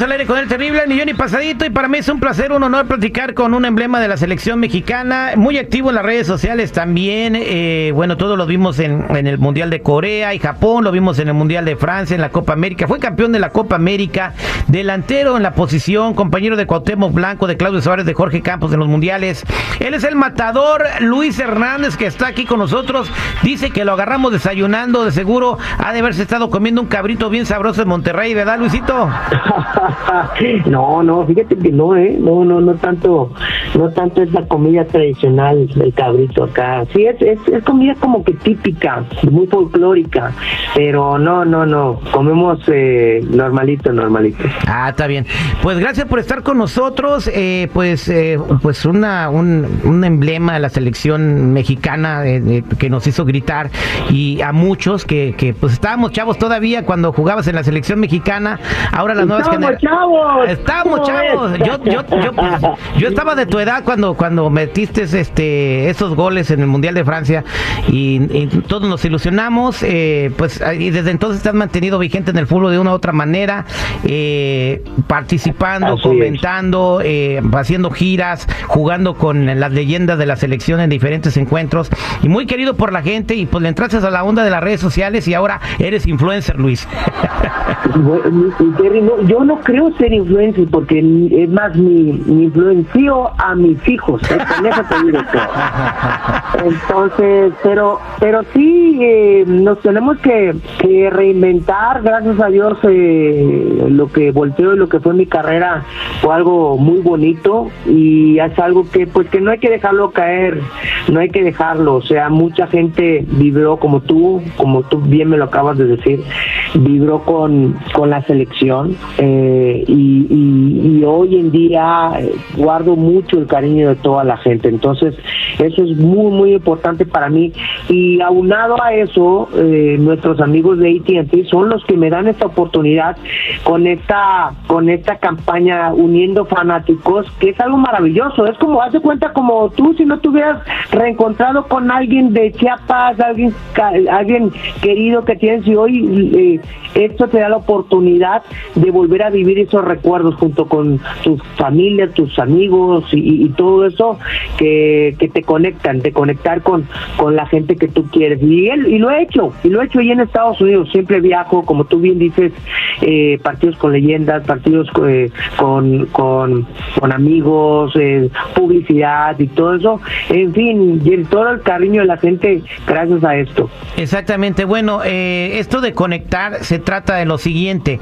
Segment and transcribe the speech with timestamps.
[0.00, 2.52] Estamos al aire con el terrible millón y pasadito y para mí es un placer,
[2.52, 6.26] un honor platicar con un emblema de la selección mexicana, muy activo en las redes
[6.26, 10.84] sociales también, eh, bueno, todos lo vimos en, en, el Mundial de Corea y Japón,
[10.84, 13.50] lo vimos en el Mundial de Francia, en la Copa América, fue campeón de la
[13.50, 14.32] Copa América,
[14.68, 18.78] delantero en la posición, compañero de Cuauhtémoc Blanco, de Claudio Suárez, de Jorge Campos en
[18.78, 19.44] los Mundiales,
[19.80, 24.32] él es el matador Luis Hernández que está aquí con nosotros, dice que lo agarramos
[24.32, 28.58] desayunando, de seguro ha de haberse estado comiendo un cabrito bien sabroso en Monterrey, ¿verdad
[28.58, 29.10] Luisito?
[30.66, 33.32] no, no, fíjate que no, eh, no, no, no tanto,
[33.76, 36.84] no tanto es la comida tradicional del cabrito acá.
[36.92, 40.32] Sí, es, es, es comida como que típica, muy folclórica,
[40.74, 44.44] pero no, no, no, comemos eh, normalito, normalito.
[44.66, 45.26] Ah, está bien.
[45.62, 50.60] Pues gracias por estar con nosotros, eh, pues, eh, pues una, un, un, emblema de
[50.60, 53.70] la selección mexicana eh, que nos hizo gritar
[54.10, 58.58] y a muchos que, que pues estábamos chavos todavía cuando jugabas en la selección mexicana,
[58.92, 60.48] ahora las nuevas Estamos chavos.
[60.48, 61.58] Estamos chavos.
[61.58, 62.62] Yo, yo, yo, pues,
[62.98, 67.04] yo, estaba de tu edad cuando, cuando metiste este, esos goles en el Mundial de
[67.04, 67.44] Francia
[67.88, 69.82] y, y todos nos ilusionamos.
[69.82, 72.94] Eh, pues y desde entonces te has mantenido vigente en el fútbol de una u
[72.94, 73.64] otra manera,
[74.04, 80.90] eh, participando, Así comentando, eh, haciendo giras, jugando con las leyendas de la selección en
[80.90, 81.90] diferentes encuentros
[82.22, 84.62] y muy querido por la gente y pues le entraste a la onda de las
[84.62, 86.86] redes sociales y ahora eres influencer, Luis.
[89.26, 94.38] yo no creo ser influencer porque es más mi, mi influencio a mis hijos ¿eh?
[94.56, 96.64] con eso te digo todo.
[96.66, 104.10] entonces pero pero sí eh, nos tenemos que, que, reinventar gracias a Dios eh, lo
[104.10, 105.84] que volteó y lo que fue mi carrera
[106.20, 110.60] fue algo muy bonito y es algo que pues que no hay que dejarlo caer
[111.08, 115.36] no hay que dejarlo o sea mucha gente vibró como tú como tú bien me
[115.36, 116.22] lo acabas de decir
[116.74, 123.46] vibró con con la selección eh, y, y, hoy en día eh, guardo mucho el
[123.46, 124.68] cariño de toda la gente.
[124.68, 125.14] Entonces,
[125.58, 127.52] eso es muy, muy importante para mí.
[127.88, 132.46] Y aunado a eso, eh, nuestros amigos de ATT son los que me dan esta
[132.46, 133.16] oportunidad
[133.64, 138.46] con esta, con esta campaña uniendo fanáticos, que es algo maravilloso.
[138.46, 143.18] Es como, hace cuenta como tú si no te hubieras reencontrado con alguien de Chiapas,
[143.20, 143.54] alguien,
[144.10, 144.50] alguien
[144.82, 146.60] querido que tienes y hoy eh,
[146.94, 148.42] esto te da la oportunidad
[148.74, 153.86] de volver a vivir esos recuerdos junto con tu familia, tus amigos y, y todo
[153.86, 154.18] eso
[154.56, 158.42] que, te conectan, de conectar con, con la gente que tú quieres.
[158.42, 160.88] Y, él, y lo he hecho, y lo he hecho ahí en Estados Unidos.
[160.90, 162.52] Siempre viajo, como tú bien dices,
[163.00, 166.66] eh, partidos con leyendas, partidos eh, con, con,
[166.98, 170.00] con, amigos, eh, publicidad y todo eso.
[170.28, 173.70] En fin, y todo el cariño de la gente gracias a esto.
[173.96, 174.64] Exactamente.
[174.64, 177.98] Bueno, eh, esto de conectar se trata de lo siguiente.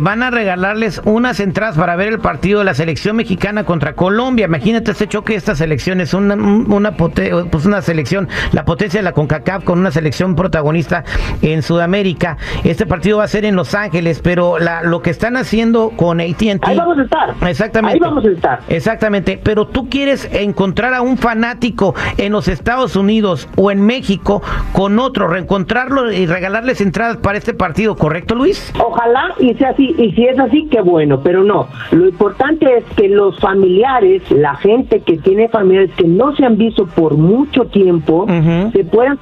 [0.00, 4.46] Van a regalarles unas entradas para ver el partido de la selección mexicana contra Colombia.
[4.46, 9.12] Imagínate este choque de estas selecciones, una, una, pues una selección, la potencia de la
[9.12, 11.04] CONCACAF con una selección protagonista
[11.42, 12.38] en Sudamérica.
[12.64, 16.20] Este partido va a ser en Los Ángeles, pero la, lo que están haciendo con
[16.20, 16.58] AT&T...
[16.62, 17.34] Ahí vamos a estar.
[17.48, 17.94] Exactamente.
[17.94, 18.60] Ahí vamos a estar.
[18.68, 24.42] Exactamente, pero tú quieres encontrar a un fanático en los Estados Unidos o en México
[24.72, 28.72] con otro, reencontrarlo y regalarles entradas para este partido, ¿correcto, Luis?
[28.80, 31.68] Ojalá y sea así, y si es así, qué bueno, pero no.
[31.90, 36.56] Lo importante es que los familiares, la gente que tiene familiares que no se han
[36.56, 38.72] visto por mucho tiempo, uh -huh.
[38.72, 39.18] se puedan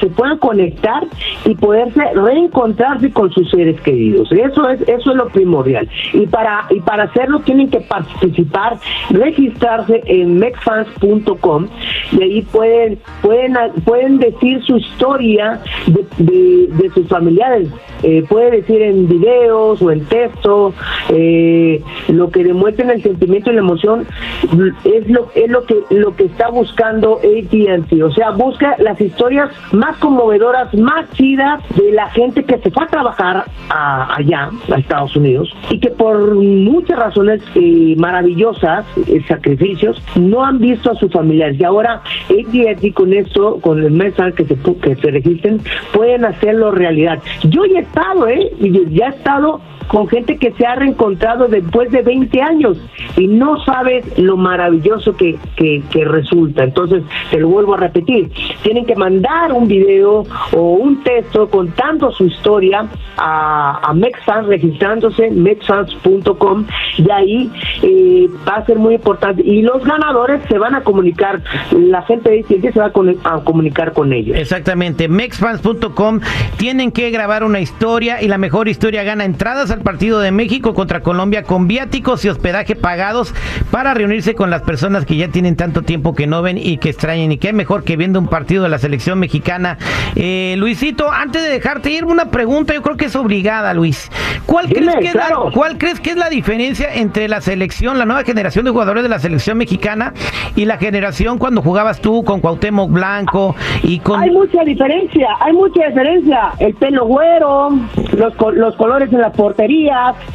[0.00, 1.04] se puedan conectar
[1.44, 4.30] y poderse reencontrarse con sus seres queridos.
[4.32, 5.88] Eso es eso es lo primordial.
[6.12, 8.78] Y para y para hacerlo tienen que participar,
[9.10, 11.66] registrarse en mexfans.com
[12.12, 17.68] y ahí pueden pueden pueden decir su historia de, de, de sus familiares.
[18.02, 20.74] Eh, puede decir en videos o en texto
[21.08, 24.06] eh, lo que demuestren el sentimiento y la emoción
[24.84, 29.50] es lo es lo que lo que está buscando AT&T, o sea, busca las historias
[29.72, 35.16] más conmovedoras, más chidas de la gente que se fue a trabajar allá a Estados
[35.16, 41.10] Unidos y que por muchas razones eh, maravillosas, eh, sacrificios, no han visto a sus
[41.12, 45.60] familiares y ahora AT&T con esto, con el mensaje que se que se registren,
[45.92, 47.20] pueden hacerlo realidad.
[47.44, 48.52] Yo ya estado, ¿eh?
[48.90, 52.78] Ya he estado con gente que se ha reencontrado después de 20 años
[53.16, 56.64] y no sabes lo maravilloso que, que, resulta.
[56.64, 58.30] Entonces, te lo vuelvo a repetir,
[58.62, 62.86] tienen que mandar un video o un texto contando su historia
[63.16, 66.66] a, a Mexfans, registrándose en mexfans.com
[66.98, 67.50] y ahí
[67.82, 69.42] eh, va a ser muy importante.
[69.42, 71.42] Y los ganadores se van a comunicar,
[71.72, 74.36] la gente de que se va a, comunicar con ellos.
[74.36, 76.20] Exactamente, mexfans.com
[76.56, 81.00] tienen que grabar una historia y la mejor historia gana entradas partido de México contra
[81.00, 83.34] Colombia con viáticos y hospedaje pagados
[83.70, 86.90] para reunirse con las personas que ya tienen tanto tiempo que no ven y que
[86.90, 87.32] extrañen.
[87.32, 89.78] Y qué mejor que viendo un partido de la selección mexicana.
[90.14, 94.10] Eh, Luisito, antes de dejarte ir, una pregunta, yo creo que es obligada, Luis.
[94.46, 98.04] ¿Cuál, crees que es la, ¿Cuál crees que es la diferencia entre la selección, la
[98.04, 100.12] nueva generación de jugadores de la selección mexicana
[100.54, 104.20] y la generación cuando jugabas tú con Cuauhtémoc Blanco y con...
[104.20, 106.52] Hay mucha diferencia, hay mucha diferencia.
[106.58, 107.70] El pelo güero,
[108.16, 109.65] los, los colores en la portería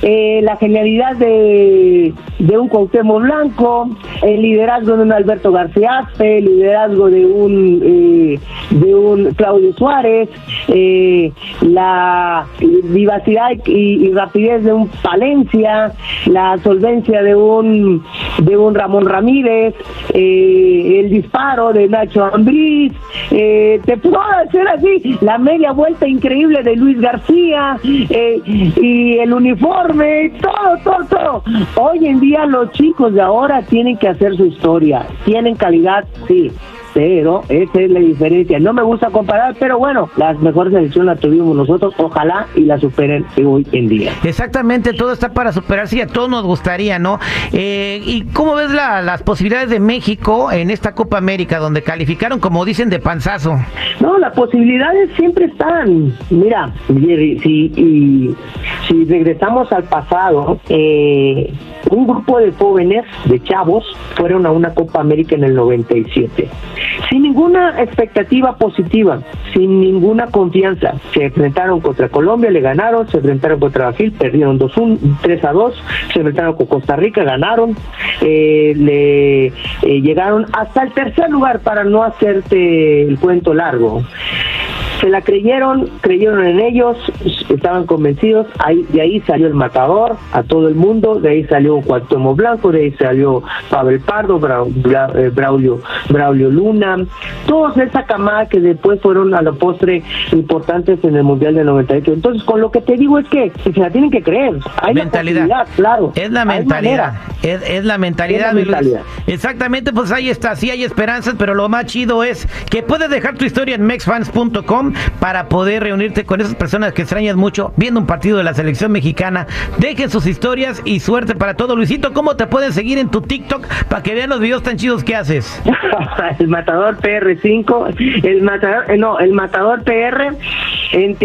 [0.02, 2.14] eh, la genialidad de,
[2.58, 3.90] un Cuauhtémoc Blanco,
[4.22, 8.40] el liderazgo de un Alberto García el liderazgo de un eh,
[8.72, 10.30] de un Claudio Suárez,
[10.68, 11.32] eh,
[11.62, 15.94] la vivacidad y, rapidez de un Palencia,
[16.26, 18.04] la solvencia de un
[18.40, 19.74] de un Ramón Ramírez,
[20.14, 22.94] el disparo de Nacho Ambriz,
[23.30, 30.78] te puedo hacer así la media vuelta increíble de Luis García y el uniforme, todo,
[30.84, 31.44] todo, todo.
[31.76, 36.52] Hoy en día los chicos de ahora tienen que hacer su historia, tienen calidad, sí,
[36.94, 38.60] pero esa es la diferencia.
[38.60, 42.78] No me gusta comparar, pero bueno, las mejores elecciones las tuvimos nosotros, ojalá y la
[42.80, 44.12] superen hoy en día.
[44.24, 47.20] Exactamente, todo está para superarse y a todos nos gustaría, ¿no?
[47.54, 52.66] Eh, ¿Y cómo ves las posibilidades de México en esta Copa América, donde calificaron, como
[52.66, 53.58] dicen, de panzazo?
[54.00, 56.14] No, las posibilidades siempre están.
[56.30, 58.36] Mira, Jerry, si,
[58.88, 61.54] si regresamos al pasado, eh,
[61.92, 63.86] un grupo de jóvenes, de chavos,
[64.16, 66.50] fueron a una Copa América en el 97
[67.10, 69.22] sin ninguna expectativa positiva,
[69.54, 70.94] sin ninguna confianza.
[71.14, 75.84] Se enfrentaron contra Colombia, le ganaron, se enfrentaron contra Brasil, perdieron 2-1, 3 a 2,
[76.14, 77.76] se enfrentaron con Costa Rica, ganaron,
[78.22, 79.54] eh, le eh,
[80.02, 84.04] llegaron hasta el tercer lugar para no hacerte el cuento largo.
[85.02, 86.96] Se la creyeron, creyeron en ellos,
[87.56, 91.82] estaban convencidos, ahí, de ahí salió el matador a todo el mundo, de ahí salió
[91.82, 94.40] Cuauhtémoc Blanco, de ahí salió Pavel Pardo,
[95.16, 96.98] eh, Braulio, Braulio Luna,
[97.48, 102.14] todos esa camada que después fueron a la postre importantes en el Mundial del 98.
[102.14, 104.60] Entonces, con lo que te digo es que se la tienen que creer.
[104.82, 106.12] Hay mentalidad, claro.
[106.16, 108.54] Es la mentalidad, es, la mentalidad,
[109.28, 113.38] Exactamente, pues ahí está, sí hay esperanzas, pero lo más chido es que puedes dejar
[113.38, 118.06] tu historia en mexfans.com para poder reunirte con esas personas que extrañas mucho viendo un
[118.06, 119.48] partido de la selección mexicana.
[119.80, 121.76] Dejen sus historias y suerte para todo.
[121.76, 125.04] Luisito, ¿cómo te pueden seguir en tu TikTok para que vean los videos tan chidos
[125.04, 125.62] que haces?
[126.40, 130.36] el Matador PR5, el Matador, eh, no, el Matador PR.
[130.94, 131.18] En,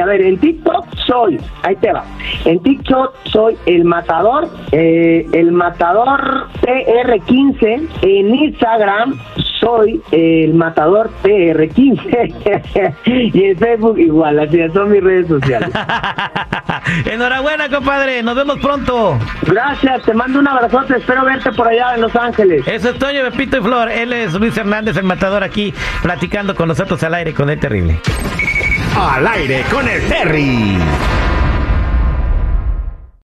[0.00, 2.04] a ver, en TikTok soy, ahí te va.
[2.44, 7.88] En TikTok soy el Matador, eh, el Matador PR15.
[8.02, 9.18] En Instagram
[9.62, 12.94] soy el Matador PR15
[13.34, 15.70] y en Facebook igual, así son mis redes sociales.
[17.06, 19.18] Enhorabuena, compadre, nos vemos pronto.
[19.42, 22.66] Gracias, te mando un abrazote, espero verte por allá en Los Ángeles.
[22.66, 26.68] Eso es Toño, Pepito y Flor, él es Luis Hernández, el Matador aquí, platicando con
[26.68, 28.00] nosotros al aire con el terrible.
[28.98, 30.76] Al aire con el Terry.